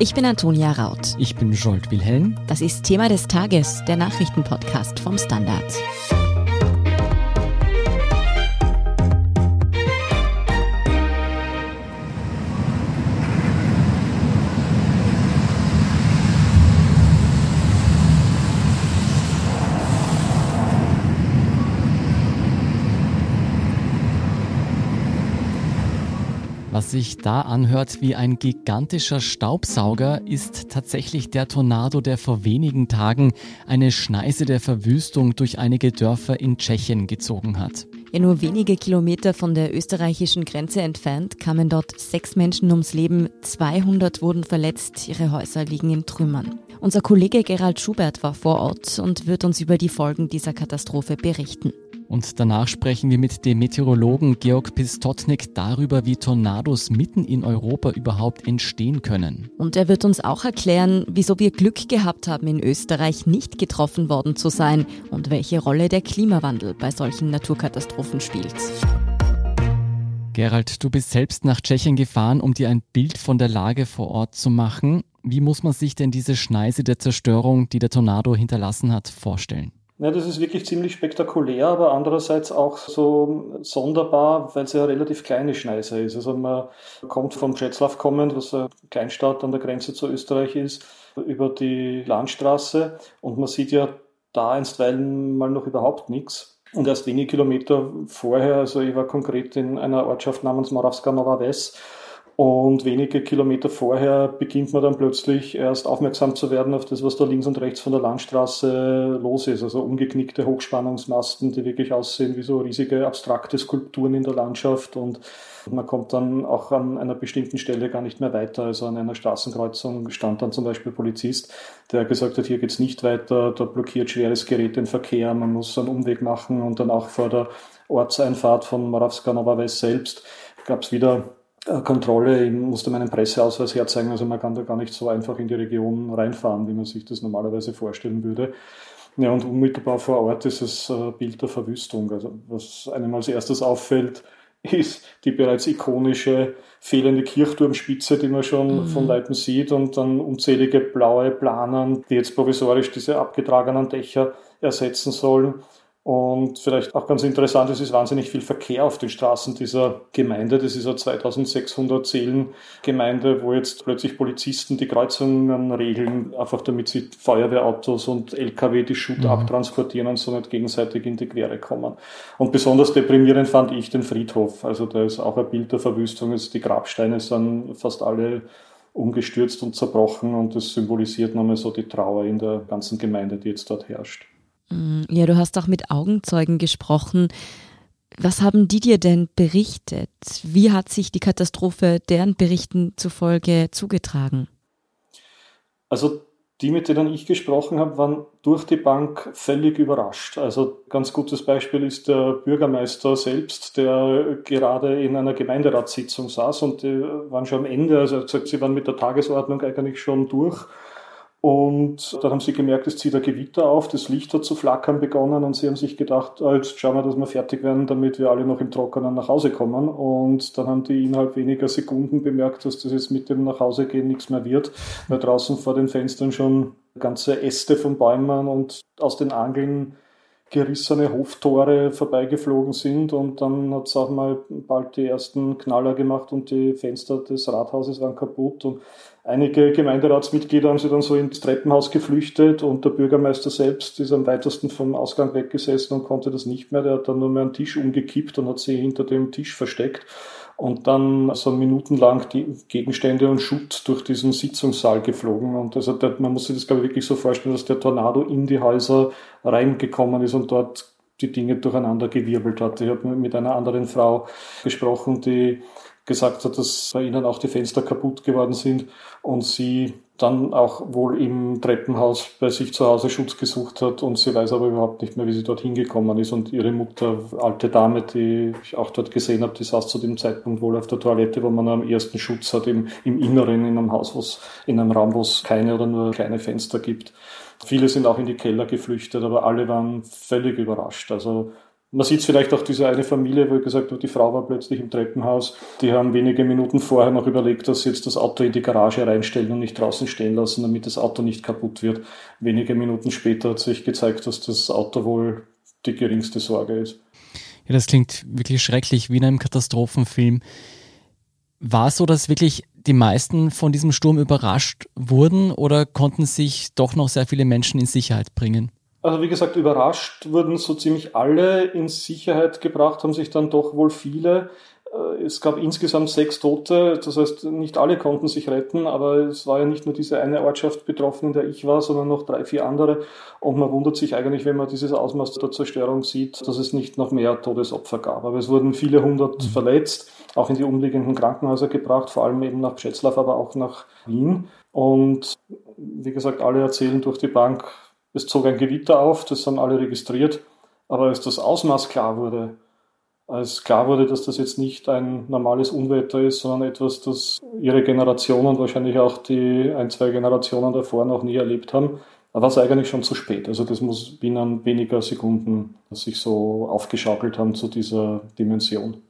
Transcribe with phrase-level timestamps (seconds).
[0.00, 1.16] Ich bin Antonia Raut.
[1.18, 2.36] Ich bin Jolt Wilhelm.
[2.46, 5.64] Das ist Thema des Tages, der Nachrichtenpodcast vom Standard.
[26.78, 32.86] Was sich da anhört wie ein gigantischer Staubsauger, ist tatsächlich der Tornado, der vor wenigen
[32.86, 33.32] Tagen
[33.66, 37.88] eine Schneise der Verwüstung durch einige Dörfer in Tschechien gezogen hat.
[38.12, 43.28] Ja, nur wenige Kilometer von der österreichischen Grenze entfernt kamen dort sechs Menschen ums Leben,
[43.42, 46.60] 200 wurden verletzt, ihre Häuser liegen in Trümmern.
[46.78, 51.16] Unser Kollege Gerald Schubert war vor Ort und wird uns über die Folgen dieser Katastrophe
[51.16, 51.72] berichten.
[52.08, 57.90] Und danach sprechen wir mit dem Meteorologen Georg Pistotnik darüber, wie Tornados mitten in Europa
[57.90, 59.50] überhaupt entstehen können.
[59.58, 64.08] Und er wird uns auch erklären, wieso wir Glück gehabt haben, in Österreich nicht getroffen
[64.08, 68.54] worden zu sein und welche Rolle der Klimawandel bei solchen Naturkatastrophen spielt.
[70.32, 74.08] Gerald, du bist selbst nach Tschechien gefahren, um dir ein Bild von der Lage vor
[74.08, 75.02] Ort zu machen.
[75.22, 79.72] Wie muss man sich denn diese Schneise der Zerstörung, die der Tornado hinterlassen hat, vorstellen?
[80.00, 84.92] Ja, das ist wirklich ziemlich spektakulär, aber andererseits auch so sonderbar, weil es ja eine
[84.92, 86.14] relativ kleine Schneise ist.
[86.14, 86.68] Also man
[87.08, 92.04] kommt vom Czeslaw kommend, was eine Kleinstadt an der Grenze zu Österreich ist, über die
[92.04, 93.88] Landstraße und man sieht ja
[94.32, 96.60] da einstweilen mal noch überhaupt nichts.
[96.74, 101.40] Und erst wenige Kilometer vorher, also ich war konkret in einer Ortschaft namens Moravska Nova
[101.40, 101.76] Ves,
[102.40, 107.16] und wenige Kilometer vorher beginnt man dann plötzlich erst aufmerksam zu werden auf das, was
[107.16, 109.64] da links und rechts von der Landstraße los ist.
[109.64, 114.94] Also umgeknickte Hochspannungsmasten, die wirklich aussehen wie so riesige abstrakte Skulpturen in der Landschaft.
[114.94, 115.18] Und
[115.68, 118.66] man kommt dann auch an einer bestimmten Stelle gar nicht mehr weiter.
[118.66, 121.52] Also an einer Straßenkreuzung stand dann zum Beispiel Polizist,
[121.90, 125.76] der gesagt hat, hier geht's nicht weiter, da blockiert schweres Gerät den Verkehr, man muss
[125.76, 126.62] einen Umweg machen.
[126.62, 127.48] Und dann auch vor der
[127.88, 130.22] Ortseinfahrt von Moravska Nova Ves selbst
[130.66, 131.24] gab es wieder
[131.84, 135.48] Kontrolle, ich musste meinen Presseausweis herzeigen, also man kann da gar nicht so einfach in
[135.48, 138.54] die Region reinfahren, wie man sich das normalerweise vorstellen würde.
[139.16, 142.10] Ja, und unmittelbar vor Ort ist es äh, Bild der Verwüstung.
[142.12, 144.22] Also was einem als erstes auffällt,
[144.62, 148.86] ist die bereits ikonische fehlende Kirchturmspitze, die man schon mhm.
[148.86, 155.12] von Weitem sieht und dann unzählige blaue Planern, die jetzt provisorisch diese abgetragenen Dächer ersetzen
[155.12, 155.54] sollen.
[156.08, 160.56] Und vielleicht auch ganz interessant, es ist wahnsinnig viel Verkehr auf den Straßen dieser Gemeinde.
[160.56, 167.10] Das ist eine 2600 Seelen-Gemeinde, wo jetzt plötzlich Polizisten die Kreuzungen regeln, einfach damit sie
[167.18, 169.26] Feuerwehrautos und LKW die Schutt mhm.
[169.26, 171.98] abtransportieren und so nicht gegenseitig in die Quere kommen.
[172.38, 174.64] Und besonders deprimierend fand ich den Friedhof.
[174.64, 176.34] Also da ist auch ein Bild der Verwüstung.
[176.34, 178.40] Die Grabsteine sind fast alle
[178.94, 183.50] umgestürzt und zerbrochen und das symbolisiert nochmal so die Trauer in der ganzen Gemeinde, die
[183.50, 184.26] jetzt dort herrscht.
[184.70, 187.28] Mm, ja, du hast auch mit Augenzeugen gesprochen.
[188.18, 190.10] Was haben die dir denn berichtet?
[190.42, 194.48] Wie hat sich die Katastrophe deren Berichten zufolge zugetragen?
[195.88, 196.22] Also
[196.60, 200.38] die, mit denen ich gesprochen habe, waren durch die Bank völlig überrascht.
[200.38, 206.82] Also ganz gutes Beispiel ist der Bürgermeister selbst, der gerade in einer Gemeinderatssitzung saß und
[206.82, 210.66] die waren schon am Ende, also sie waren mit der Tagesordnung eigentlich schon durch
[211.40, 214.98] und dann haben sie gemerkt, es zieht ein Gewitter auf, das Licht hat zu flackern
[214.98, 218.18] begonnen und sie haben sich gedacht, ah, jetzt schauen wir, dass wir fertig werden, damit
[218.18, 219.88] wir alle noch im Trockenen nach Hause kommen.
[219.88, 224.30] Und dann haben die innerhalb weniger Sekunden bemerkt, dass das jetzt mit dem Nachhausegehen nichts
[224.30, 224.72] mehr wird,
[225.06, 229.94] weil draußen vor den Fenstern schon ganze Äste von Bäumen und aus den Angeln
[230.50, 236.32] gerissene Hoftore vorbeigeflogen sind und dann hat es auch mal bald die ersten Knaller gemacht
[236.32, 238.80] und die Fenster des Rathauses waren kaputt und
[239.28, 244.26] einige Gemeinderatsmitglieder haben sich dann so ins Treppenhaus geflüchtet und der Bürgermeister selbst ist am
[244.26, 246.82] weitesten vom Ausgang weggesessen und konnte das nicht mehr.
[246.82, 250.06] Der hat dann nur mehr einen Tisch umgekippt und hat sich hinter dem Tisch versteckt
[250.56, 255.54] und dann so minutenlang die Gegenstände und Schutt durch diesen Sitzungssaal geflogen.
[255.54, 258.22] Und also der, man muss sich das, glaube ich, wirklich so vorstellen, dass der Tornado
[258.22, 259.12] in die Häuser
[259.44, 262.80] reingekommen ist und dort die Dinge durcheinander gewirbelt hat.
[262.80, 264.26] Ich habe mit einer anderen Frau
[264.64, 265.62] gesprochen, die
[266.08, 268.86] gesagt hat, dass bei ihnen auch die Fenster kaputt geworden sind
[269.22, 274.18] und sie dann auch wohl im Treppenhaus bei sich zu Hause Schutz gesucht hat und
[274.18, 276.32] sie weiß aber überhaupt nicht mehr, wie sie dort hingekommen ist.
[276.32, 280.16] Und ihre Mutter, alte Dame, die ich auch dort gesehen habe, die saß zu dem
[280.16, 283.78] Zeitpunkt wohl auf der Toilette, wo man am ersten Schutz hat, im, im Inneren, in
[283.78, 287.12] einem Haus, wo's, in einem Raum, wo es keine oder nur kleine Fenster gibt.
[287.64, 291.12] Viele sind auch in die Keller geflüchtet, aber alle waren völlig überrascht.
[291.12, 291.52] Also
[291.90, 294.90] Man sieht vielleicht auch diese eine Familie, wo gesagt wird, die Frau war plötzlich im
[294.90, 295.56] Treppenhaus.
[295.80, 299.06] Die haben wenige Minuten vorher noch überlegt, dass sie jetzt das Auto in die Garage
[299.06, 302.02] reinstellen und nicht draußen stehen lassen, damit das Auto nicht kaputt wird.
[302.40, 305.46] Wenige Minuten später hat sich gezeigt, dass das Auto wohl
[305.86, 307.00] die geringste Sorge ist.
[307.66, 310.42] Ja, das klingt wirklich schrecklich, wie in einem Katastrophenfilm.
[311.60, 316.74] War es so, dass wirklich die meisten von diesem Sturm überrascht wurden oder konnten sich
[316.74, 318.70] doch noch sehr viele Menschen in Sicherheit bringen?
[319.00, 323.74] Also wie gesagt, überrascht wurden so ziemlich alle in Sicherheit gebracht, haben sich dann doch
[323.74, 324.50] wohl viele.
[324.92, 329.46] Äh, es gab insgesamt sechs Tote, das heißt, nicht alle konnten sich retten, aber es
[329.46, 332.44] war ja nicht nur diese eine Ortschaft betroffen, in der ich war, sondern noch drei,
[332.44, 333.02] vier andere.
[333.40, 336.98] Und man wundert sich eigentlich, wenn man dieses Ausmaß der Zerstörung sieht, dass es nicht
[336.98, 338.24] noch mehr Todesopfer gab.
[338.24, 339.48] Aber es wurden viele hundert mhm.
[339.48, 343.86] verletzt, auch in die umliegenden Krankenhäuser gebracht, vor allem eben nach Pschetzlaw, aber auch nach
[344.06, 344.48] Wien.
[344.72, 345.38] Und
[345.76, 347.64] wie gesagt, alle erzählen durch die Bank,
[348.14, 350.40] es zog ein Gewitter auf, das haben alle registriert.
[350.88, 352.56] Aber als das Ausmaß klar wurde,
[353.26, 357.82] als klar wurde, dass das jetzt nicht ein normales Unwetter ist, sondern etwas, das ihre
[357.82, 362.00] Generation und wahrscheinlich auch die ein, zwei Generationen davor noch nie erlebt haben,
[362.32, 363.48] war es eigentlich schon zu spät.
[363.48, 369.02] Also das muss binnen weniger Sekunden sich so aufgeschaukelt haben zu dieser Dimension.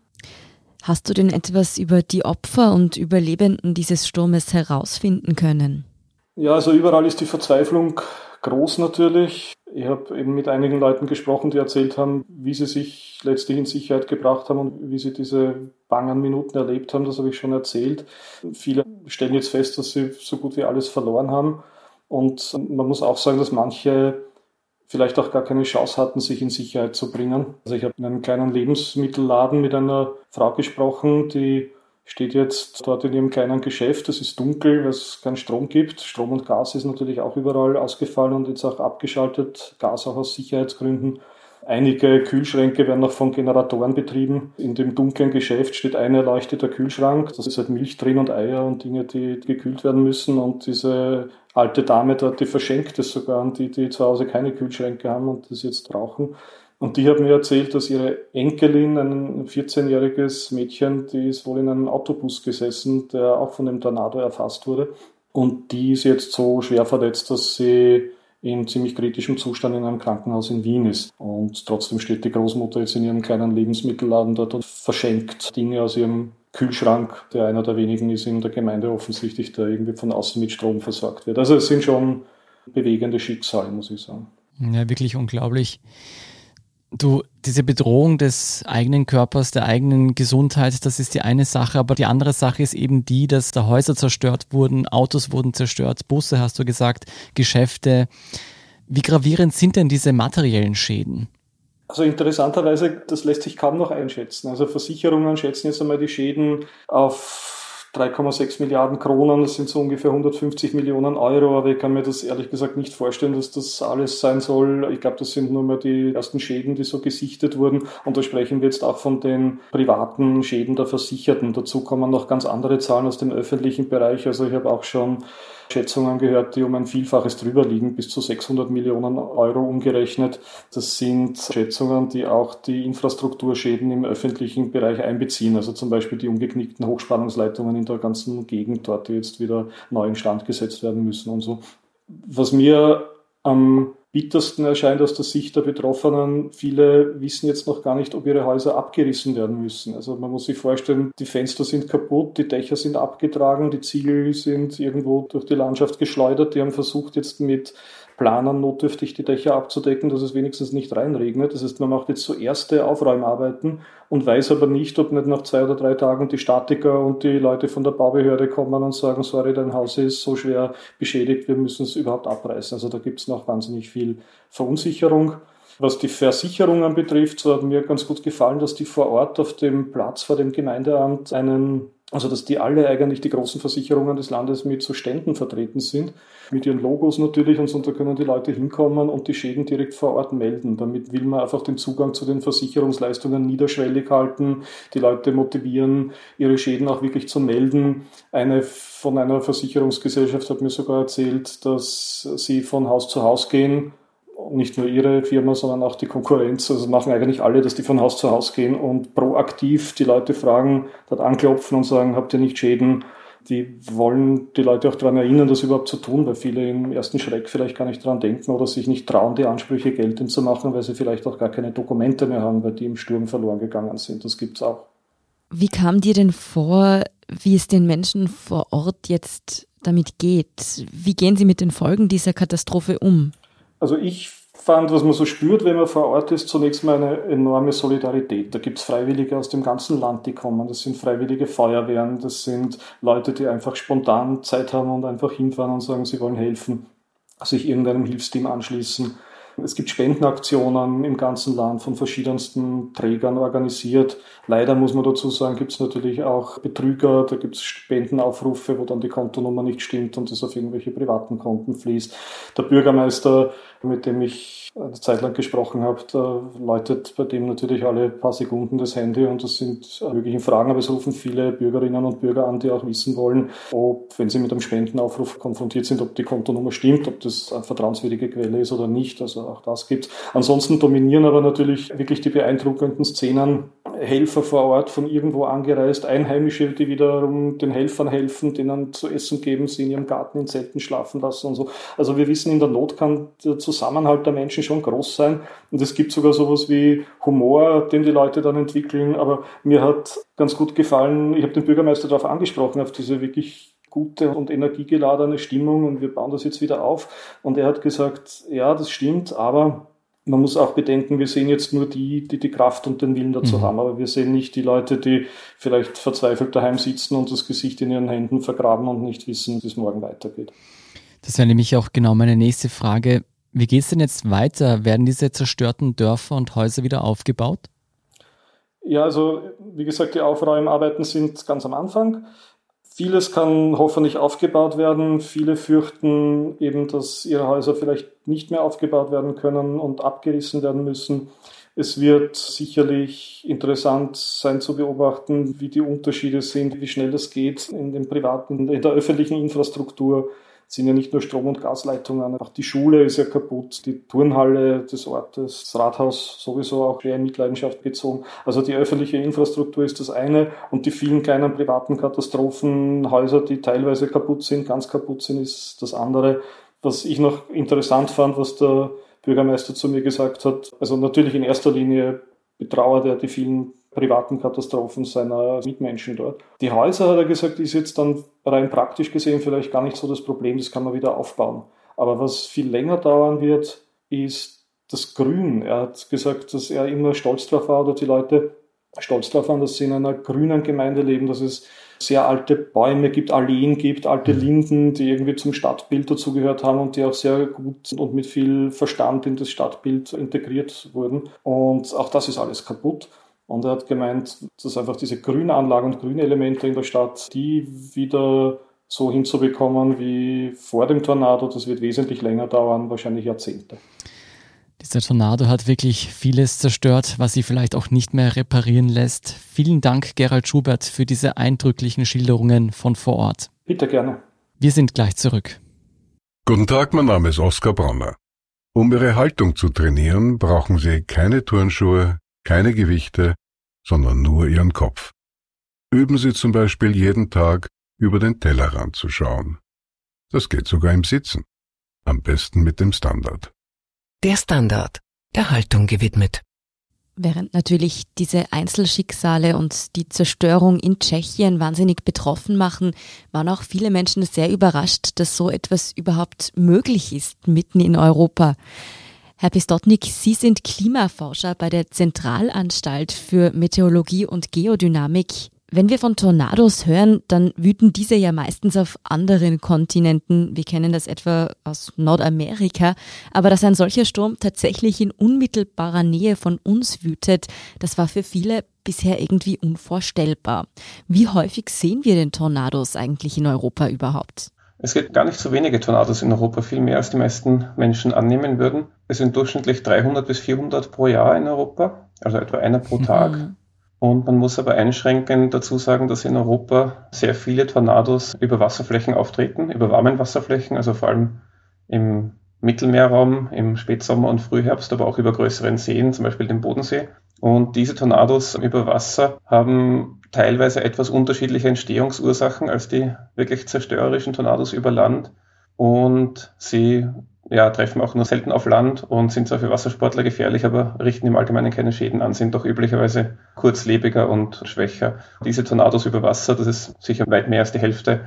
[0.83, 5.85] Hast du denn etwas über die Opfer und Überlebenden dieses Sturmes herausfinden können?
[6.37, 8.01] Ja, also überall ist die Verzweiflung
[8.43, 9.55] groß natürlich.
[9.73, 13.67] Ich habe eben mit einigen Leuten gesprochen, die erzählt haben, wie sie sich letztlich in
[13.67, 17.05] Sicherheit gebracht haben und wie sie diese bangen Minuten erlebt haben.
[17.05, 18.07] Das habe ich schon erzählt.
[18.53, 21.63] Viele stellen jetzt fest, dass sie so gut wie alles verloren haben.
[22.09, 24.23] Und man muss auch sagen, dass manche
[24.87, 27.55] vielleicht auch gar keine Chance hatten, sich in Sicherheit zu bringen.
[27.65, 31.71] Also ich habe in einem kleinen Lebensmittelladen mit einer Frau gesprochen, die
[32.09, 34.09] steht jetzt dort in ihrem kleinen Geschäft.
[34.09, 36.01] Es ist dunkel, weil es keinen Strom gibt.
[36.01, 39.77] Strom und Gas ist natürlich auch überall ausgefallen und jetzt auch abgeschaltet.
[39.79, 41.21] Gas auch aus Sicherheitsgründen.
[41.67, 44.55] Einige Kühlschränke werden noch von Generatoren betrieben.
[44.57, 47.35] In dem dunklen Geschäft steht ein erleuchteter Kühlschrank.
[47.37, 50.39] Da ist halt Milch drin und Eier und Dinge, die gekühlt werden müssen.
[50.39, 54.53] Und diese alte Dame dort, die verschenkt es sogar an die, die zu Hause keine
[54.53, 56.37] Kühlschränke haben und das jetzt brauchen.
[56.79, 61.69] Und die hat mir erzählt, dass ihre Enkelin, ein 14-jähriges Mädchen, die ist wohl in
[61.69, 64.95] einem Autobus gesessen, der auch von dem Tornado erfasst wurde.
[65.33, 68.11] Und die ist jetzt so schwer verletzt, dass sie
[68.41, 71.13] in ziemlich kritischem Zustand in einem Krankenhaus in Wien ist.
[71.19, 75.97] Und trotzdem steht die Großmutter jetzt in ihrem kleinen Lebensmittelladen dort und verschenkt Dinge aus
[75.97, 80.41] ihrem Kühlschrank, der einer der wenigen ist in der Gemeinde offensichtlich, der irgendwie von außen
[80.41, 81.39] mit Strom versorgt wird.
[81.39, 82.23] Also es sind schon
[82.67, 84.29] bewegende Schicksale, muss ich sagen.
[84.61, 85.81] Ja, wirklich unglaublich.
[86.91, 91.95] Du, diese Bedrohung des eigenen Körpers, der eigenen Gesundheit, das ist die eine Sache, aber
[91.95, 96.41] die andere Sache ist eben die, dass da Häuser zerstört wurden, Autos wurden zerstört, Busse,
[96.41, 97.05] hast du gesagt,
[97.35, 98.09] Geschäfte.
[98.87, 101.29] Wie gravierend sind denn diese materiellen Schäden?
[101.89, 104.49] Also interessanterweise, das lässt sich kaum noch einschätzen.
[104.49, 107.58] Also Versicherungen schätzen jetzt einmal die Schäden auf
[107.95, 112.23] 3,6 Milliarden Kronen, das sind so ungefähr 150 Millionen Euro, aber ich kann mir das
[112.23, 114.89] ehrlich gesagt nicht vorstellen, dass das alles sein soll.
[114.93, 118.23] Ich glaube, das sind nur mal die ersten Schäden, die so gesichtet wurden und da
[118.23, 121.53] sprechen wir jetzt auch von den privaten Schäden der Versicherten.
[121.55, 124.27] Dazu kommen noch ganz andere Zahlen aus dem öffentlichen Bereich.
[124.27, 125.25] Also ich habe auch schon
[125.71, 130.41] Schätzungen gehört, die um ein Vielfaches drüber liegen, bis zu 600 Millionen Euro umgerechnet.
[130.73, 136.29] Das sind Schätzungen, die auch die Infrastrukturschäden im öffentlichen Bereich einbeziehen, also zum Beispiel die
[136.29, 141.31] umgeknickten Hochspannungsleitungen in der ganzen Gegend dort, die jetzt wieder neu instand gesetzt werden müssen
[141.33, 141.61] und so.
[142.27, 143.11] Was mir
[143.43, 146.51] am bittersten erscheint aus der Sicht der Betroffenen.
[146.51, 149.95] Viele wissen jetzt noch gar nicht, ob ihre Häuser abgerissen werden müssen.
[149.95, 154.35] Also man muss sich vorstellen, die Fenster sind kaputt, die Dächer sind abgetragen, die Ziegel
[154.35, 156.57] sind irgendwo durch die Landschaft geschleudert.
[156.57, 157.75] Die haben versucht jetzt mit
[158.19, 161.55] Planern notdürftig die Dächer abzudecken, dass es wenigstens nicht reinregnet.
[161.55, 165.43] Das heißt, man macht jetzt so erste Aufräumarbeiten und weiß aber nicht, ob nicht nach
[165.43, 169.23] zwei oder drei Tagen die Statiker und die Leute von der Baubehörde kommen und sagen,
[169.23, 172.75] sorry, dein Haus ist so schwer beschädigt, wir müssen es überhaupt abreißen.
[172.75, 174.19] Also da gibt es noch wahnsinnig viel
[174.51, 175.35] Verunsicherung.
[175.79, 179.55] Was die Versicherungen betrifft, so hat mir ganz gut gefallen, dass die vor Ort auf
[179.55, 184.31] dem Platz vor dem Gemeindeamt einen also, dass die alle eigentlich die großen Versicherungen des
[184.31, 186.15] Landes mit so Ständen vertreten sind,
[186.51, 189.93] mit ihren Logos natürlich und so, da können die Leute hinkommen und die Schäden direkt
[189.93, 190.79] vor Ort melden.
[190.79, 194.63] Damit will man einfach den Zugang zu den Versicherungsleistungen niederschwellig halten,
[194.95, 198.07] die Leute motivieren, ihre Schäden auch wirklich zu melden.
[198.33, 203.93] Eine von einer Versicherungsgesellschaft hat mir sogar erzählt, dass sie von Haus zu Haus gehen
[204.51, 206.71] nicht nur ihre Firma, sondern auch die Konkurrenz.
[206.71, 210.35] Also machen eigentlich alle, dass die von Haus zu Haus gehen und proaktiv die Leute
[210.35, 213.05] fragen, dort anklopfen und sagen, habt ihr nicht Schäden?
[213.49, 217.19] die wollen die Leute auch daran erinnern, das überhaupt zu tun, weil viele im ersten
[217.19, 220.75] Schreck vielleicht gar nicht daran denken oder sich nicht trauen, die Ansprüche geltend zu machen,
[220.75, 223.97] weil sie vielleicht auch gar keine Dokumente mehr haben, weil die im Sturm verloren gegangen
[223.97, 224.25] sind.
[224.25, 224.85] Das gibt es auch.
[225.51, 230.87] Wie kam dir denn vor, wie es den Menschen vor Ort jetzt damit geht?
[230.93, 233.33] Wie gehen sie mit den Folgen dieser Katastrophe um?
[233.81, 237.23] Also ich fand, was man so spürt, wenn man vor Ort ist, zunächst mal eine
[237.23, 238.55] enorme Solidarität.
[238.55, 240.67] Da gibt es Freiwillige aus dem ganzen Land, die kommen.
[240.69, 245.73] Das sind freiwillige Feuerwehren, das sind Leute, die einfach spontan Zeit haben und einfach hinfahren
[245.73, 246.87] und sagen, sie wollen helfen,
[247.43, 249.17] sich irgendeinem Hilfsteam anschließen.
[249.63, 254.19] Es gibt Spendenaktionen im ganzen Land von verschiedensten Trägern organisiert.
[254.47, 258.85] Leider muss man dazu sagen, gibt es natürlich auch Betrüger, da gibt es Spendenaufrufe, wo
[258.85, 262.17] dann die Kontonummer nicht stimmt und das auf irgendwelche privaten Konten fließt.
[262.57, 267.85] Der Bürgermeister, mit dem ich eine Zeit lang gesprochen habe, da läutet bei dem natürlich
[267.85, 272.05] alle paar Sekunden das Handy und das sind mögliche Fragen, aber es rufen viele Bürgerinnen
[272.05, 276.01] und Bürger an, die auch wissen wollen, ob, wenn sie mit einem Spendenaufruf konfrontiert sind,
[276.01, 279.21] ob die Kontonummer stimmt, ob das eine vertrauenswürdige Quelle ist oder nicht.
[279.21, 283.65] Also auch das gibt Ansonsten dominieren aber natürlich wirklich die beeindruckenden Szenen.
[283.99, 289.41] Helfer vor Ort von irgendwo angereist, Einheimische, die wiederum den Helfern helfen, denen zu essen
[289.41, 291.69] geben, sie in ihrem Garten in Zelten schlafen lassen und so.
[291.97, 295.41] Also wir wissen, in der Not kann der Zusammenhalt der Menschen schon groß sein.
[295.71, 299.17] Und es gibt sogar sowas wie Humor, den die Leute dann entwickeln.
[299.17, 303.75] Aber mir hat ganz gut gefallen, ich habe den Bürgermeister darauf angesprochen, auf diese wirklich
[303.91, 307.39] gute und energiegeladene Stimmung und wir bauen das jetzt wieder auf.
[307.43, 309.89] Und er hat gesagt, ja, das stimmt, aber
[310.29, 313.33] man muss auch bedenken, wir sehen jetzt nur die, die die Kraft und den Willen
[313.33, 313.63] dazu mhm.
[313.63, 317.81] haben, aber wir sehen nicht die Leute, die vielleicht verzweifelt daheim sitzen und das Gesicht
[317.81, 320.53] in ihren Händen vergraben und nicht wissen, wie es morgen weitergeht.
[321.23, 323.25] Das wäre nämlich auch genau meine nächste Frage.
[323.53, 324.85] Wie geht es denn jetzt weiter?
[324.85, 327.61] Werden diese zerstörten Dörfer und Häuser wieder aufgebaut?
[328.83, 329.43] Ja, also
[329.75, 332.27] wie gesagt, die Aufräumarbeiten sind ganz am Anfang.
[332.83, 335.21] Vieles kann hoffentlich aufgebaut werden.
[335.21, 340.85] Viele fürchten eben, dass ihre Häuser vielleicht nicht mehr aufgebaut werden können und abgerissen werden
[340.85, 341.29] müssen.
[341.77, 347.69] Es wird sicherlich interessant sein zu beobachten, wie die Unterschiede sind, wie schnell das geht
[347.69, 350.31] in den privaten, in der öffentlichen Infrastruktur
[350.69, 354.81] sind ja nicht nur Strom- und Gasleitungen, auch die Schule ist ja kaputt, die Turnhalle
[354.81, 358.25] des Ortes, das Rathaus sowieso auch schwer in Mitleidenschaft gezogen.
[358.45, 364.09] Also die öffentliche Infrastruktur ist das eine und die vielen kleinen privaten Katastrophenhäuser, die teilweise
[364.09, 366.43] kaputt sind, ganz kaputt sind, ist das andere.
[366.83, 368.91] Was ich noch interessant fand, was der
[369.23, 372.21] Bürgermeister zu mir gesagt hat, also natürlich in erster Linie
[372.59, 376.43] betrauert er die vielen privaten Katastrophen seiner Mitmenschen dort.
[376.61, 380.07] Die Häuser, hat er gesagt, ist jetzt dann rein praktisch gesehen vielleicht gar nicht so
[380.09, 381.65] das Problem, das kann man wieder aufbauen.
[381.97, 385.63] Aber was viel länger dauern wird, ist das Grün.
[385.63, 388.57] Er hat gesagt, dass er immer stolz darauf war, oder die Leute
[388.99, 391.67] stolz darauf waren, dass sie in einer grünen Gemeinde leben, dass es
[391.99, 394.33] sehr alte Bäume gibt, Alleen gibt, alte.
[394.33, 398.71] Linden, die irgendwie zum Stadtbild dazugehört haben und die auch sehr gut und mit viel
[398.71, 401.29] Verstand in das Stadtbild integriert wurden.
[401.43, 403.09] Und auch das ist alles kaputt.
[403.49, 408.61] Und er hat gemeint, dass einfach diese Grünanlagen und Grünelemente in der Stadt, die wieder
[408.89, 413.79] so hinzubekommen wie vor dem Tornado, das wird wesentlich länger dauern, wahrscheinlich Jahrzehnte.
[414.83, 419.31] Dieser Tornado hat wirklich vieles zerstört, was sie vielleicht auch nicht mehr reparieren lässt.
[419.31, 423.51] Vielen Dank, Gerald Schubert, für diese eindrücklichen Schilderungen von vor Ort.
[423.65, 424.23] Bitte gerne.
[424.61, 425.59] Wir sind gleich zurück.
[426.45, 428.15] Guten Tag, mein Name ist Oskar Bronner.
[428.75, 433.35] Um Ihre Haltung zu trainieren, brauchen Sie keine Turnschuhe, keine Gewichte,
[433.87, 435.13] sondern nur Ihren Kopf.
[435.93, 439.59] Üben Sie zum Beispiel jeden Tag über den Tellerrand zu schauen.
[440.31, 441.45] Das geht sogar im Sitzen.
[442.07, 443.53] Am besten mit dem Standard.
[444.25, 445.01] Der Standard,
[445.35, 446.41] der Haltung gewidmet.
[447.17, 452.93] Während natürlich diese Einzelschicksale und die Zerstörung in Tschechien wahnsinnig betroffen machen,
[453.31, 458.57] waren auch viele Menschen sehr überrascht, dass so etwas überhaupt möglich ist mitten in Europa.
[459.41, 465.51] Herr Pistotnik, Sie sind Klimaforscher bei der Zentralanstalt für Meteorologie und Geodynamik.
[465.71, 470.57] Wenn wir von Tornados hören, dann wüten diese ja meistens auf anderen Kontinenten.
[470.57, 472.97] Wir kennen das etwa aus Nordamerika.
[473.31, 477.47] Aber dass ein solcher Sturm tatsächlich in unmittelbarer Nähe von uns wütet,
[477.79, 480.67] das war für viele bisher irgendwie unvorstellbar.
[481.07, 484.51] Wie häufig sehen wir den Tornados eigentlich in Europa überhaupt?
[484.81, 488.15] Es gibt gar nicht so wenige Tornados in Europa, viel mehr als die meisten Menschen
[488.15, 488.87] annehmen würden.
[489.09, 493.33] Es sind durchschnittlich 300 bis 400 pro Jahr in Europa, also etwa einer pro Tag.
[493.33, 493.57] Mhm.
[493.99, 499.15] Und man muss aber einschränkend dazu sagen, dass in Europa sehr viele Tornados über Wasserflächen
[499.15, 501.41] auftreten, über warmen Wasserflächen, also vor allem
[501.89, 507.09] im Mittelmeerraum, im Spätsommer und Frühherbst, aber auch über größeren Seen, zum Beispiel den Bodensee.
[507.41, 514.73] Und diese Tornados über Wasser haben teilweise etwas unterschiedliche Entstehungsursachen als die wirklich zerstörerischen Tornados
[514.73, 515.33] über Land.
[515.77, 517.07] Und sie
[517.51, 521.27] ja, treffen auch nur selten auf Land und sind zwar für Wassersportler gefährlich, aber richten
[521.27, 525.19] im Allgemeinen keine Schäden an, sind doch üblicherweise kurzlebiger und schwächer.
[525.45, 528.23] Diese Tornados über Wasser, das ist sicher weit mehr als die Hälfte,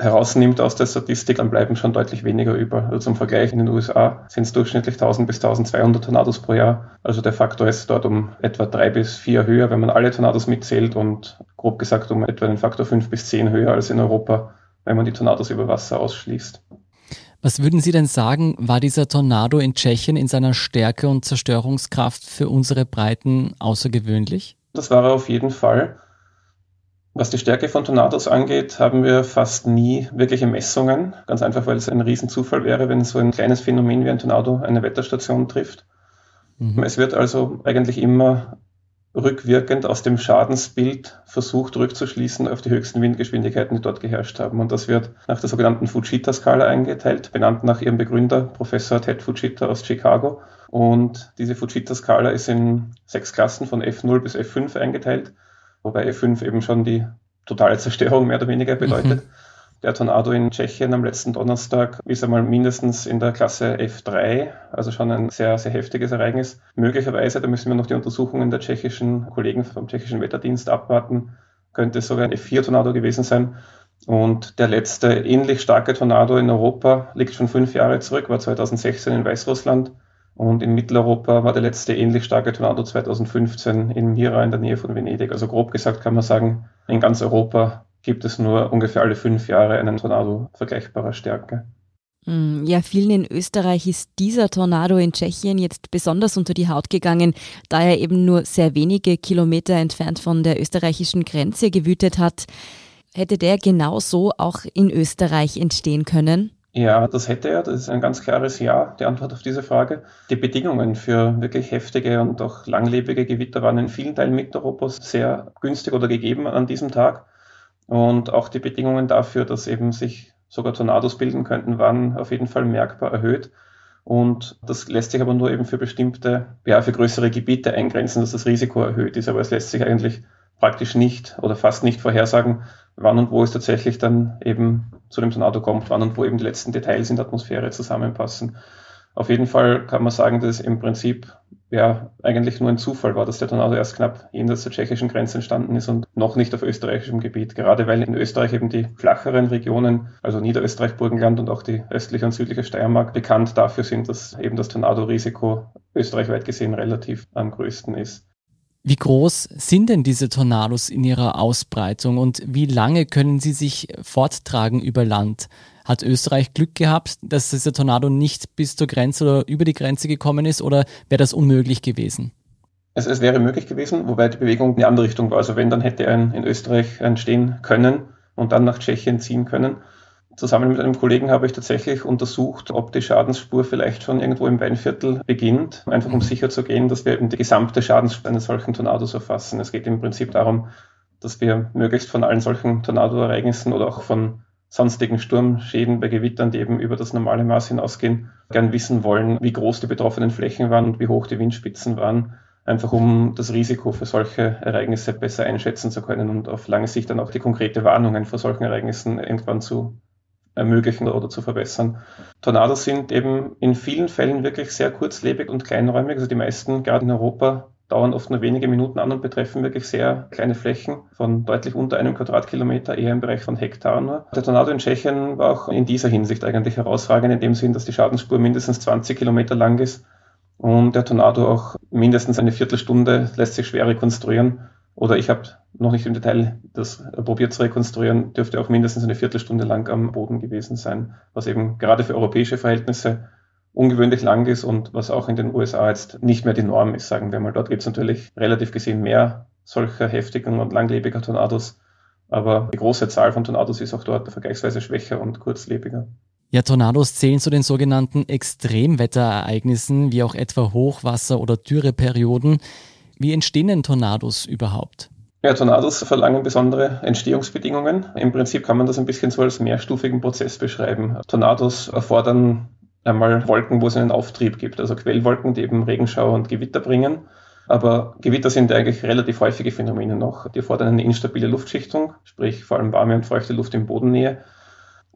[0.00, 2.84] herausnimmt aus der Statistik, dann bleiben schon deutlich weniger über.
[2.84, 6.90] Also zum Vergleich in den USA sind es durchschnittlich 1000 bis 1200 Tornados pro Jahr.
[7.02, 10.46] Also der Faktor ist dort um etwa drei bis vier höher, wenn man alle Tornados
[10.46, 14.54] mitzählt und grob gesagt um etwa den Faktor fünf bis zehn höher als in Europa,
[14.84, 16.62] wenn man die Tornados über Wasser ausschließt.
[17.42, 22.22] Was würden Sie denn sagen, war dieser Tornado in Tschechien in seiner Stärke und Zerstörungskraft
[22.24, 24.56] für unsere Breiten außergewöhnlich?
[24.74, 25.98] Das war er auf jeden Fall.
[27.12, 31.14] Was die Stärke von Tornados angeht, haben wir fast nie wirkliche Messungen.
[31.26, 34.60] Ganz einfach, weil es ein Riesenzufall wäre, wenn so ein kleines Phänomen wie ein Tornado
[34.62, 35.86] eine Wetterstation trifft.
[36.58, 36.82] Mhm.
[36.84, 38.58] Es wird also eigentlich immer
[39.14, 44.60] rückwirkend aus dem Schadensbild versucht rückzuschließen auf die höchsten Windgeschwindigkeiten, die dort geherrscht haben.
[44.60, 49.66] Und das wird nach der sogenannten Fujita-Skala eingeteilt, benannt nach ihrem Begründer, Professor Ted Fujita
[49.66, 50.42] aus Chicago.
[50.68, 55.32] Und diese Fujita-Skala ist in sechs Klassen von F0 bis F5 eingeteilt,
[55.82, 57.06] wobei F5 eben schon die
[57.46, 59.24] totale Zerstörung mehr oder weniger bedeutet.
[59.24, 59.30] Mhm.
[59.82, 64.92] Der Tornado in Tschechien am letzten Donnerstag ist einmal mindestens in der Klasse F3, also
[64.92, 66.60] schon ein sehr, sehr heftiges Ereignis.
[66.74, 71.30] Möglicherweise, da müssen wir noch die Untersuchungen der tschechischen Kollegen vom tschechischen Wetterdienst abwarten,
[71.72, 73.56] könnte es sogar ein F4-Tornado gewesen sein.
[74.06, 79.14] Und der letzte ähnlich starke Tornado in Europa liegt schon fünf Jahre zurück, war 2016
[79.14, 79.92] in Weißrussland.
[80.34, 84.76] Und in Mitteleuropa war der letzte ähnlich starke Tornado 2015 in Mira in der Nähe
[84.76, 85.32] von Venedig.
[85.32, 89.48] Also grob gesagt kann man sagen, in ganz Europa gibt es nur ungefähr alle fünf
[89.48, 91.66] Jahre einen Tornado vergleichbarer Stärke.
[92.26, 96.90] Hm, ja, vielen in Österreich ist dieser Tornado in Tschechien jetzt besonders unter die Haut
[96.90, 97.34] gegangen,
[97.68, 102.44] da er eben nur sehr wenige Kilometer entfernt von der österreichischen Grenze gewütet hat.
[103.14, 106.52] Hätte der genauso auch in Österreich entstehen können?
[106.72, 107.62] Ja, das hätte er.
[107.62, 110.04] Das ist ein ganz klares Ja, die Antwort auf diese Frage.
[110.30, 115.52] Die Bedingungen für wirklich heftige und auch langlebige Gewitter waren in vielen Teilen Mitteleuropas sehr
[115.60, 117.26] günstig oder gegeben an diesem Tag.
[117.86, 122.46] Und auch die Bedingungen dafür, dass eben sich sogar Tornados bilden könnten, waren auf jeden
[122.46, 123.50] Fall merkbar erhöht.
[124.04, 128.32] Und das lässt sich aber nur eben für bestimmte, ja, für größere Gebiete eingrenzen, dass
[128.32, 129.28] das Risiko erhöht ist.
[129.28, 130.22] Aber es lässt sich eigentlich
[130.60, 132.62] praktisch nicht oder fast nicht vorhersagen,
[132.96, 136.38] wann und wo es tatsächlich dann eben zu dem Tornado kommt, wann und wo eben
[136.38, 138.56] die letzten Details in der Atmosphäre zusammenpassen.
[139.14, 141.26] Auf jeden Fall kann man sagen, dass im Prinzip
[141.70, 145.38] ja eigentlich nur ein Zufall war, dass der Tornado erst knapp jenseits der tschechischen Grenze
[145.38, 147.54] entstanden ist und noch nicht auf österreichischem Gebiet.
[147.54, 152.26] Gerade weil in Österreich eben die flacheren Regionen, also Niederösterreich, Burgenland und auch die östliche
[152.26, 157.94] und südliche Steiermark bekannt dafür sind, dass eben das Tornado-Risiko österreichweit gesehen relativ am größten
[157.94, 158.29] ist.
[158.82, 163.88] Wie groß sind denn diese Tornados in ihrer Ausbreitung und wie lange können sie sich
[164.00, 165.48] forttragen über Land?
[165.84, 170.08] Hat Österreich Glück gehabt, dass dieser Tornado nicht bis zur Grenze oder über die Grenze
[170.08, 172.32] gekommen ist oder wäre das unmöglich gewesen?
[172.94, 175.38] Es, es wäre möglich gewesen, wobei die Bewegung in die andere Richtung war.
[175.38, 179.76] Also wenn, dann hätte er in Österreich entstehen können und dann nach Tschechien ziehen können.
[180.36, 184.60] Zusammen mit einem Kollegen habe ich tatsächlich untersucht, ob die Schadensspur vielleicht schon irgendwo im
[184.60, 186.22] Weinviertel beginnt, einfach um mhm.
[186.22, 189.60] sicher zu gehen, dass wir eben die gesamte Schadensspur eines solchen Tornados erfassen.
[189.60, 190.68] Es geht im Prinzip darum,
[191.20, 196.58] dass wir möglichst von allen solchen Tornadoereignissen oder auch von sonstigen Sturmschäden bei Gewittern, die
[196.58, 200.84] eben über das normale Maß hinausgehen, gern wissen wollen, wie groß die betroffenen Flächen waren
[200.84, 205.90] und wie hoch die Windspitzen waren, einfach um das Risiko für solche Ereignisse besser einschätzen
[205.90, 209.60] zu können und auf lange Sicht dann auch die konkrete Warnungen vor solchen Ereignissen irgendwann
[209.60, 209.98] zu
[210.60, 211.98] ermöglichen oder zu verbessern.
[212.40, 216.16] Tornados sind eben in vielen Fällen wirklich sehr kurzlebig und kleinräumig.
[216.16, 219.88] Also die meisten, gerade in Europa, dauern oft nur wenige Minuten an und betreffen wirklich
[219.88, 224.26] sehr kleine Flächen von deutlich unter einem Quadratkilometer, eher im Bereich von Hektaren nur.
[224.34, 227.84] Der Tornado in Tschechien war auch in dieser Hinsicht eigentlich herausragend, in dem Sinn, dass
[227.84, 230.04] die Schadensspur mindestens 20 Kilometer lang ist
[230.56, 234.68] und der Tornado auch mindestens eine Viertelstunde lässt sich schwer rekonstruieren.
[234.94, 235.42] Oder ich habe
[235.80, 240.12] noch nicht im Detail das probiert zu rekonstruieren, dürfte auch mindestens eine Viertelstunde lang am
[240.12, 243.28] Boden gewesen sein, was eben gerade für europäische Verhältnisse
[243.72, 247.08] ungewöhnlich lang ist und was auch in den USA jetzt nicht mehr die Norm ist,
[247.08, 247.52] sagen wir mal.
[247.52, 251.78] Dort gibt es natürlich relativ gesehen mehr solcher heftigen und langlebiger Tornados,
[252.28, 256.08] aber die große Zahl von Tornados ist auch dort vergleichsweise schwächer und kurzlebiger.
[256.50, 262.58] Ja, Tornados zählen zu den sogenannten Extremwetterereignissen, wie auch etwa Hochwasser- oder Dürreperioden.
[263.18, 265.09] Wie entstehen denn Tornados überhaupt?
[265.42, 268.06] Ja, Tornados verlangen besondere Entstehungsbedingungen.
[268.14, 271.16] Im Prinzip kann man das ein bisschen so als mehrstufigen Prozess beschreiben.
[271.26, 272.68] Tornados erfordern
[273.04, 277.20] einmal Wolken, wo es einen Auftrieb gibt, also Quellwolken, die eben Regenschauer und Gewitter bringen.
[277.68, 280.48] Aber Gewitter sind eigentlich relativ häufige Phänomene noch.
[280.48, 284.44] Die fordern eine instabile Luftschichtung, sprich vor allem warme und feuchte Luft in Bodennähe,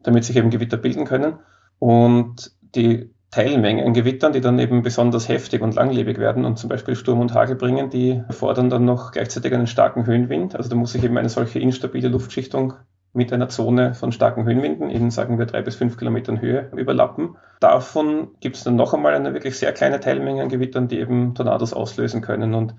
[0.01, 1.39] damit sich eben Gewitter bilden können.
[1.77, 6.69] Und die Teilmenge an Gewittern, die dann eben besonders heftig und langlebig werden und zum
[6.69, 10.55] Beispiel Sturm und Hagel bringen, die fordern dann noch gleichzeitig einen starken Höhenwind.
[10.55, 12.75] Also da muss sich eben eine solche instabile Luftschichtung
[13.11, 17.35] mit einer Zone von starken Höhenwinden in, sagen wir, drei bis fünf Kilometern Höhe überlappen.
[17.59, 21.35] Davon gibt es dann noch einmal eine wirklich sehr kleine Teilmenge an Gewittern, die eben
[21.35, 22.53] Tornados auslösen können.
[22.53, 22.73] Und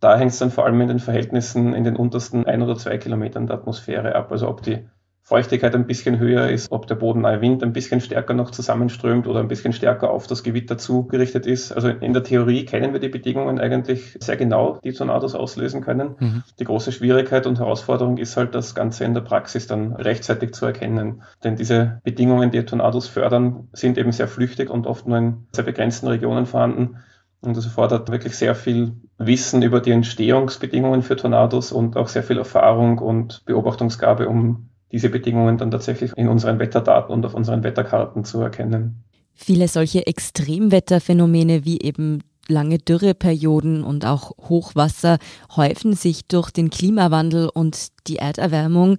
[0.00, 2.98] da hängt es dann vor allem in den Verhältnissen in den untersten ein oder zwei
[2.98, 4.30] Kilometern der Atmosphäre ab.
[4.30, 4.86] Also ob die
[5.28, 9.40] Feuchtigkeit ein bisschen höher ist, ob der bodennahe Wind ein bisschen stärker noch zusammenströmt oder
[9.40, 11.72] ein bisschen stärker auf das Gewitter zugerichtet ist.
[11.72, 16.14] Also in der Theorie kennen wir die Bedingungen eigentlich sehr genau, die Tornados auslösen können.
[16.20, 16.42] Mhm.
[16.60, 20.64] Die große Schwierigkeit und Herausforderung ist halt, das Ganze in der Praxis dann rechtzeitig zu
[20.64, 21.22] erkennen.
[21.42, 25.64] Denn diese Bedingungen, die Tornados fördern, sind eben sehr flüchtig und oft nur in sehr
[25.64, 26.98] begrenzten Regionen vorhanden.
[27.40, 32.22] Und das erfordert wirklich sehr viel Wissen über die Entstehungsbedingungen für Tornados und auch sehr
[32.22, 37.62] viel Erfahrung und Beobachtungsgabe, um diese Bedingungen dann tatsächlich in unseren Wetterdaten und auf unseren
[37.62, 39.04] Wetterkarten zu erkennen.
[39.34, 45.18] Viele solche Extremwetterphänomene wie eben lange Dürreperioden und auch Hochwasser
[45.54, 48.96] häufen sich durch den Klimawandel und die Erderwärmung.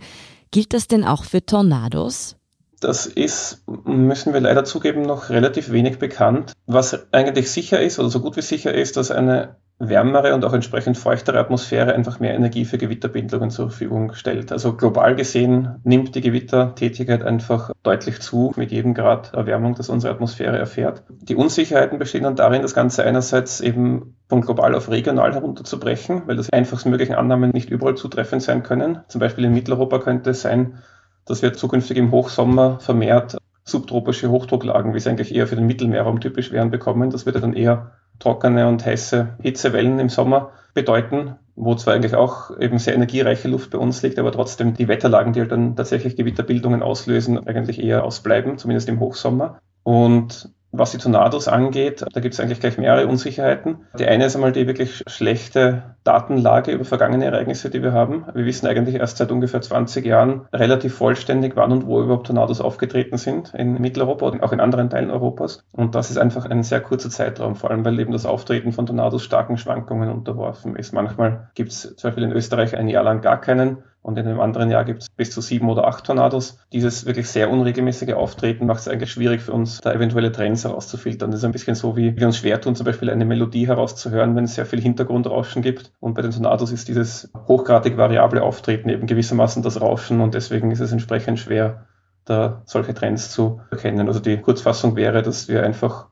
[0.52, 2.36] Gilt das denn auch für Tornados?
[2.80, 6.54] Das ist, müssen wir leider zugeben, noch relativ wenig bekannt.
[6.68, 10.54] Was eigentlich sicher ist oder so gut wie sicher ist, dass eine wärmere und auch
[10.54, 14.52] entsprechend feuchtere Atmosphäre einfach mehr Energie für Gewitterbildungen zur Verfügung stellt.
[14.52, 20.14] Also global gesehen nimmt die Gewittertätigkeit einfach deutlich zu mit jedem Grad Erwärmung, das unsere
[20.14, 21.04] Atmosphäre erfährt.
[21.10, 26.38] Die Unsicherheiten bestehen dann darin, das Ganze einerseits eben von global auf regional herunterzubrechen, weil
[26.38, 29.02] das einfachstmöglichen Annahmen nicht überall zutreffend sein können.
[29.10, 30.80] Zum Beispiel in Mitteleuropa könnte es sein,
[31.26, 33.38] dass wir zukünftig im Hochsommer vermehrt
[33.68, 37.10] subtropische Hochdrucklagen, wie es eigentlich eher für den Mittelmeerraum typisch wären, bekommen.
[37.10, 42.58] Das würde dann eher trockene und heiße Hitzewellen im Sommer bedeuten, wo zwar eigentlich auch
[42.60, 46.16] eben sehr energiereiche Luft bei uns liegt, aber trotzdem die Wetterlagen, die halt dann tatsächlich
[46.16, 49.60] Gewitterbildungen auslösen, eigentlich eher ausbleiben, zumindest im Hochsommer.
[49.84, 53.86] Und was die Tornados angeht, da gibt es eigentlich gleich mehrere Unsicherheiten.
[53.98, 58.26] Die eine ist einmal die wirklich schlechte Datenlage über vergangene Ereignisse, die wir haben.
[58.34, 62.62] Wir wissen eigentlich erst seit ungefähr 20 Jahren relativ vollständig, wann und wo überhaupt Tornados
[62.62, 65.64] aufgetreten sind in Mitteleuropa und auch in anderen Teilen Europas.
[65.72, 68.86] Und das ist einfach ein sehr kurzer Zeitraum, vor allem weil eben das Auftreten von
[68.86, 70.94] Tornados starken Schwankungen unterworfen ist.
[70.94, 74.40] Manchmal gibt es zum Beispiel in Österreich ein Jahr lang gar keinen und in einem
[74.40, 76.60] anderen Jahr gibt es bis zu sieben oder acht Tornados.
[76.72, 81.30] Dieses wirklich sehr unregelmäßige Auftreten macht es eigentlich schwierig für uns, da eventuelle Trends herauszufiltern.
[81.32, 84.36] Das ist ein bisschen so, wie wir uns schwer tun, zum Beispiel eine Melodie herauszuhören,
[84.36, 85.92] wenn es sehr viel Hintergrundrauschen gibt.
[86.00, 90.72] Und bei den Tornados ist dieses hochgradig variable Auftreten eben gewissermaßen das Rauschen und deswegen
[90.72, 91.86] ist es entsprechend schwer,
[92.24, 94.08] da solche Trends zu erkennen.
[94.08, 96.08] Also die Kurzfassung wäre, dass wir einfach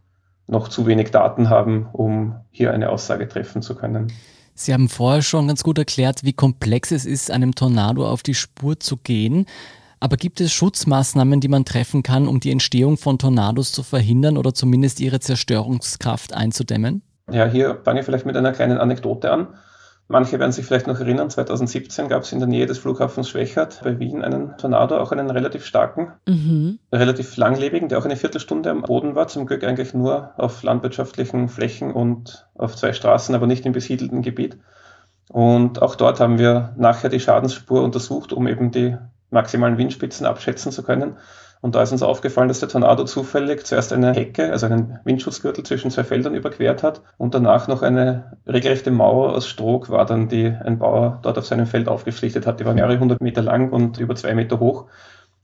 [0.48, 4.12] noch zu wenig Daten haben, um hier eine Aussage treffen zu können.
[4.58, 8.34] Sie haben vorher schon ganz gut erklärt, wie komplex es ist, einem Tornado auf die
[8.34, 9.48] Spur zu gehen.
[10.00, 14.38] Aber gibt es Schutzmaßnahmen, die man treffen kann, um die Entstehung von Tornados zu verhindern
[14.38, 17.02] oder zumindest ihre Zerstörungskraft einzudämmen?
[17.30, 19.48] Ja, hier fange ich vielleicht mit einer kleinen Anekdote an.
[20.08, 23.82] Manche werden sich vielleicht noch erinnern, 2017 gab es in der Nähe des Flughafens Schwächert
[23.84, 26.78] bei Wien einen Tornado, auch einen relativ starken, mhm.
[26.92, 31.50] relativ langlebigen, der auch eine Viertelstunde am Boden war, zum Glück eigentlich nur auf landwirtschaftlichen
[31.50, 34.60] Flächen und auf zwei Straßen, aber nicht im besiedelten Gebiet.
[35.30, 38.96] Und auch dort haben wir nachher die Schadensspur untersucht, um eben die
[39.32, 41.18] maximalen Windspitzen abschätzen zu können.
[41.66, 45.64] Und da ist uns aufgefallen, dass der Tornado zufällig zuerst eine Hecke, also einen Windschutzgürtel
[45.66, 50.28] zwischen zwei Feldern überquert hat und danach noch eine regelrechte Mauer aus Stroh war dann,
[50.30, 52.60] die ein Bauer dort auf seinem Feld aufgeschlichtet hat.
[52.60, 54.86] Die war mehrere hundert Meter lang und über zwei Meter hoch.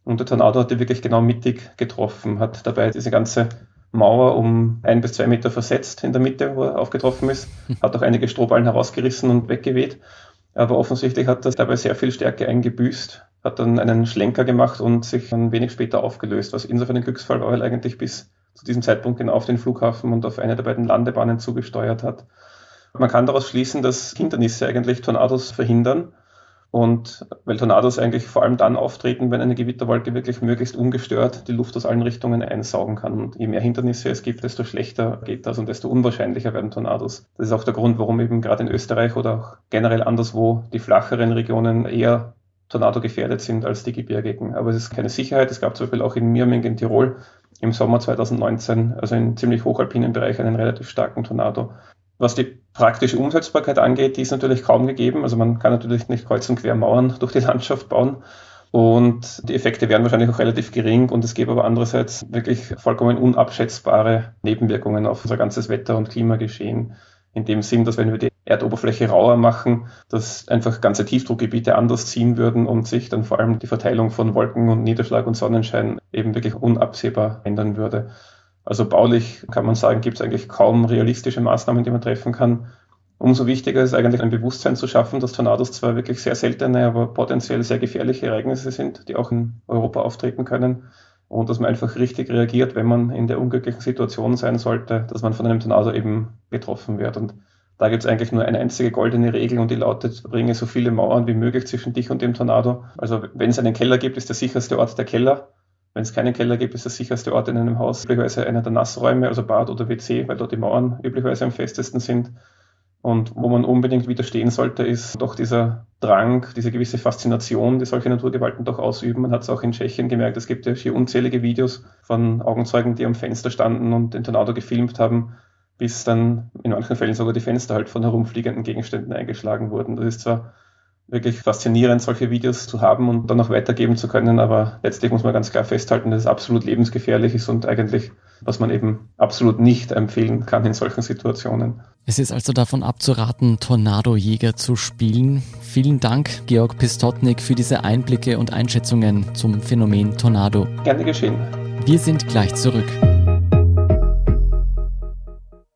[0.03, 3.49] Und der Tornado hat die wirklich genau mittig getroffen, hat dabei diese ganze
[3.91, 7.49] Mauer um ein bis zwei Meter versetzt in der Mitte, wo er aufgetroffen ist,
[7.81, 9.97] hat auch einige Strohballen herausgerissen und weggeweht.
[10.53, 15.05] Aber offensichtlich hat das dabei sehr viel Stärke eingebüßt hat dann einen Schlenker gemacht und
[15.05, 18.81] sich dann wenig später aufgelöst, was insofern ein Glücksfall war, weil eigentlich bis zu diesem
[18.81, 22.25] Zeitpunkt genau auf den Flughafen und auf eine der beiden Landebahnen zugesteuert hat.
[22.93, 26.13] Man kann daraus schließen, dass Hindernisse eigentlich Tornados verhindern.
[26.71, 31.51] Und weil Tornados eigentlich vor allem dann auftreten, wenn eine Gewitterwolke wirklich möglichst ungestört die
[31.51, 33.19] Luft aus allen Richtungen einsaugen kann.
[33.19, 37.25] Und je mehr Hindernisse es gibt, desto schlechter geht das und desto unwahrscheinlicher werden Tornados.
[37.37, 40.79] Das ist auch der Grund, warum eben gerade in Österreich oder auch generell anderswo die
[40.79, 42.35] flacheren Regionen eher
[42.71, 44.55] Tornado gefährdet sind als die gebirgigen.
[44.55, 45.51] Aber es ist keine Sicherheit.
[45.51, 47.17] Es gab zum Beispiel auch in Mirming in Tirol
[47.59, 51.73] im Sommer 2019, also in ziemlich hochalpinen Bereich, einen relativ starken Tornado.
[52.17, 55.23] Was die praktische Umsetzbarkeit angeht, die ist natürlich kaum gegeben.
[55.23, 58.23] Also man kann natürlich nicht kreuz und quer Mauern durch die Landschaft bauen.
[58.71, 63.17] Und die Effekte wären wahrscheinlich auch relativ gering und es gäbe aber andererseits wirklich vollkommen
[63.17, 66.95] unabschätzbare Nebenwirkungen auf unser ganzes Wetter- und Klimageschehen.
[67.33, 72.07] In dem Sinn, dass wenn wir die Erdoberfläche rauer machen, dass einfach ganze Tiefdruckgebiete anders
[72.07, 75.99] ziehen würden und sich dann vor allem die Verteilung von Wolken und Niederschlag und Sonnenschein
[76.11, 78.09] eben wirklich unabsehbar ändern würde.
[78.65, 82.67] Also baulich kann man sagen, gibt es eigentlich kaum realistische Maßnahmen, die man treffen kann.
[83.17, 87.13] Umso wichtiger ist eigentlich ein Bewusstsein zu schaffen, dass Tornados zwar wirklich sehr seltene, aber
[87.13, 90.89] potenziell sehr gefährliche Ereignisse sind, die auch in Europa auftreten können
[91.31, 95.21] und dass man einfach richtig reagiert, wenn man in der unglücklichen Situation sein sollte, dass
[95.21, 97.15] man von einem Tornado eben betroffen wird.
[97.15, 97.35] Und
[97.81, 100.91] da gibt es eigentlich nur eine einzige goldene Regel und die lautet, bringe so viele
[100.91, 102.85] Mauern wie möglich zwischen dich und dem Tornado.
[102.95, 105.47] Also wenn es einen Keller gibt, ist der sicherste Ort der Keller.
[105.95, 108.71] Wenn es keinen Keller gibt, ist der sicherste Ort in einem Haus üblicherweise einer der
[108.71, 112.33] Nassräume, also Bad oder WC, weil dort die Mauern üblicherweise am festesten sind.
[113.01, 118.09] Und wo man unbedingt widerstehen sollte, ist doch dieser Drang, diese gewisse Faszination, die solche
[118.09, 119.23] Naturgewalten doch ausüben.
[119.23, 122.93] Man hat es auch in Tschechien gemerkt, es gibt ja hier unzählige Videos von Augenzeugen,
[122.93, 125.33] die am Fenster standen und den Tornado gefilmt haben
[125.81, 129.95] bis dann in manchen Fällen sogar die Fenster halt von herumfliegenden Gegenständen eingeschlagen wurden.
[129.95, 130.53] Das ist zwar
[131.07, 135.23] wirklich faszinierend, solche Videos zu haben und dann noch weitergeben zu können, aber letztlich muss
[135.23, 139.59] man ganz klar festhalten, dass es absolut lebensgefährlich ist und eigentlich, was man eben absolut
[139.59, 141.81] nicht empfehlen kann in solchen Situationen.
[142.05, 145.41] Es ist also davon abzuraten, Tornadojäger zu spielen.
[145.61, 150.67] Vielen Dank, Georg Pistotnik, für diese Einblicke und Einschätzungen zum Phänomen Tornado.
[150.83, 151.39] Gerne geschehen.
[151.87, 152.85] Wir sind gleich zurück.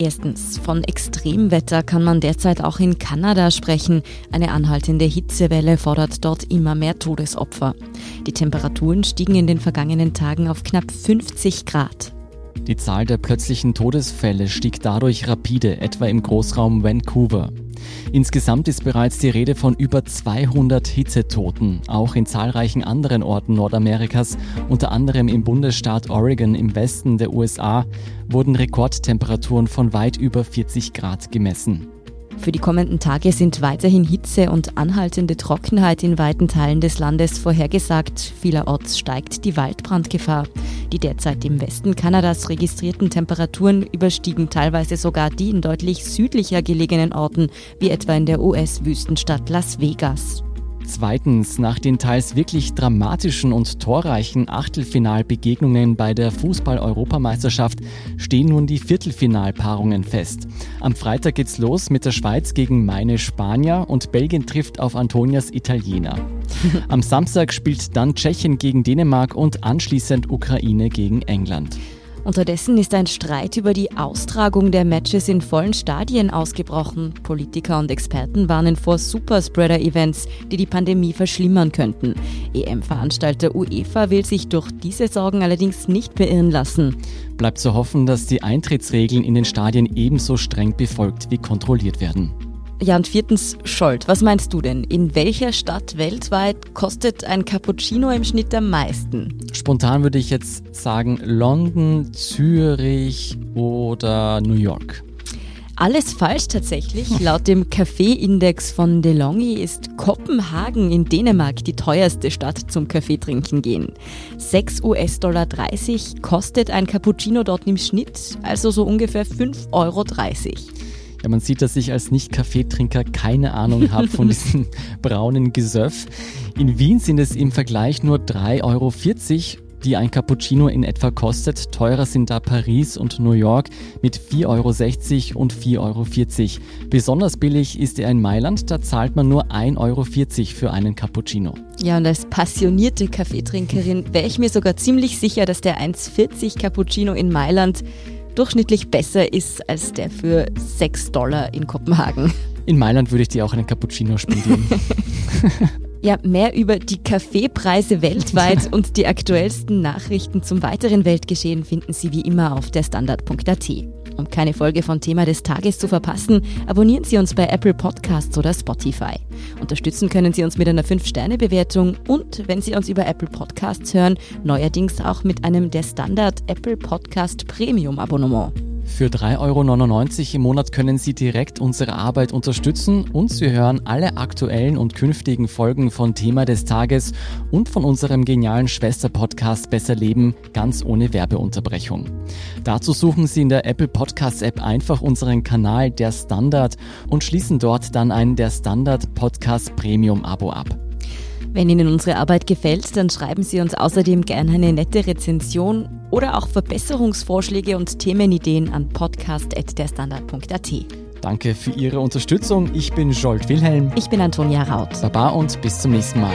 [0.00, 4.02] Erstens, von Extremwetter kann man derzeit auch in Kanada sprechen.
[4.32, 7.74] Eine anhaltende Hitzewelle fordert dort immer mehr Todesopfer.
[8.26, 12.14] Die Temperaturen stiegen in den vergangenen Tagen auf knapp 50 Grad.
[12.66, 17.50] Die Zahl der plötzlichen Todesfälle stieg dadurch rapide, etwa im Großraum Vancouver.
[18.12, 24.36] Insgesamt ist bereits die Rede von über 200 Hitzetoten, auch in zahlreichen anderen Orten Nordamerikas,
[24.68, 27.84] unter anderem im Bundesstaat Oregon im Westen der USA,
[28.28, 31.88] wurden Rekordtemperaturen von weit über 40 Grad gemessen.
[32.38, 37.38] Für die kommenden Tage sind weiterhin Hitze und anhaltende Trockenheit in weiten Teilen des Landes
[37.38, 38.18] vorhergesagt.
[38.18, 40.46] Vielerorts steigt die Waldbrandgefahr.
[40.92, 47.12] Die derzeit im Westen Kanadas registrierten Temperaturen überstiegen teilweise sogar die in deutlich südlicher gelegenen
[47.12, 50.42] Orten, wie etwa in der US-Wüstenstadt Las Vegas.
[50.90, 57.78] Zweitens, nach den teils wirklich dramatischen und torreichen Achtelfinalbegegnungen bei der Fußball-Europameisterschaft
[58.16, 60.48] stehen nun die Viertelfinalpaarungen fest.
[60.80, 65.52] Am Freitag geht's los mit der Schweiz gegen meine Spanier und Belgien trifft auf Antonias
[65.52, 66.18] Italiener.
[66.88, 71.78] Am Samstag spielt dann Tschechien gegen Dänemark und anschließend Ukraine gegen England.
[72.24, 77.14] Unterdessen ist ein Streit über die Austragung der Matches in vollen Stadien ausgebrochen.
[77.22, 82.14] Politiker und Experten warnen vor Superspreader-Events, die die Pandemie verschlimmern könnten.
[82.52, 86.96] EM-Veranstalter UEFA will sich durch diese Sorgen allerdings nicht beirren lassen.
[87.36, 92.49] Bleibt zu hoffen, dass die Eintrittsregeln in den Stadien ebenso streng befolgt wie kontrolliert werden.
[92.82, 94.84] Ja, und viertens, Scholt, was meinst du denn?
[94.84, 99.38] In welcher Stadt weltweit kostet ein Cappuccino im Schnitt am meisten?
[99.52, 105.02] Spontan würde ich jetzt sagen London, Zürich oder New York.
[105.76, 107.08] Alles falsch tatsächlich.
[107.20, 113.92] Laut dem Kaffee-Index von DeLonghi ist Kopenhagen in Dänemark die teuerste Stadt zum Kaffeetrinken gehen.
[114.38, 120.04] 6 US-Dollar 30 kostet ein Cappuccino dort im Schnitt, also so ungefähr 5,30 Euro.
[121.22, 124.66] Ja, man sieht, dass ich als Nicht-Kaffeetrinker keine Ahnung habe von diesem
[125.02, 126.06] braunen Gesöff.
[126.58, 128.90] In Wien sind es im Vergleich nur 3,40 Euro
[129.84, 131.72] die ein Cappuccino in etwa kostet.
[131.72, 133.70] Teurer sind da Paris und New York
[134.02, 136.06] mit 4,60 Euro und 4,40 Euro.
[136.90, 141.54] Besonders billig ist er in Mailand, da zahlt man nur 1,40 Euro für einen Cappuccino.
[141.82, 147.12] Ja, und als passionierte Kaffeetrinkerin wäre ich mir sogar ziemlich sicher, dass der 1,40 Cappuccino
[147.14, 147.82] in Mailand
[148.34, 152.32] durchschnittlich besser ist als der für 6 Dollar in Kopenhagen.
[152.66, 154.66] In Mailand würde ich dir auch einen Cappuccino spendieren.
[156.02, 162.10] Ja, mehr über die Kaffeepreise weltweit und die aktuellsten Nachrichten zum weiteren Weltgeschehen finden Sie
[162.12, 163.70] wie immer auf der Standard.at.
[164.20, 168.36] Um keine Folge von Thema des Tages zu verpassen, abonnieren Sie uns bei Apple Podcasts
[168.36, 169.16] oder Spotify.
[169.60, 174.18] Unterstützen können Sie uns mit einer 5-Sterne-Bewertung und, wenn Sie uns über Apple Podcasts hören,
[174.44, 178.52] neuerdings auch mit einem der Standard Apple Podcast Premium Abonnement.
[178.96, 184.18] Für 3,99 Euro im Monat können Sie direkt unsere Arbeit unterstützen und Sie hören alle
[184.18, 187.12] aktuellen und künftigen Folgen von Thema des Tages
[187.50, 192.10] und von unserem genialen Schwester-Podcast Besser Leben ganz ohne Werbeunterbrechung.
[192.62, 196.76] Dazu suchen Sie in der Apple Podcast App einfach unseren Kanal Der Standard
[197.08, 200.89] und schließen dort dann ein Der Standard Podcast Premium Abo ab.
[201.52, 206.38] Wenn Ihnen unsere Arbeit gefällt, dann schreiben Sie uns außerdem gerne eine nette Rezension oder
[206.38, 210.72] auch Verbesserungsvorschläge und Themenideen an podcast.derstandard.at.
[211.20, 212.70] Danke für Ihre Unterstützung.
[212.74, 213.92] Ich bin Jolt Wilhelm.
[213.96, 215.00] Ich bin Antonia Raut.
[215.02, 216.34] Baba und bis zum nächsten Mal.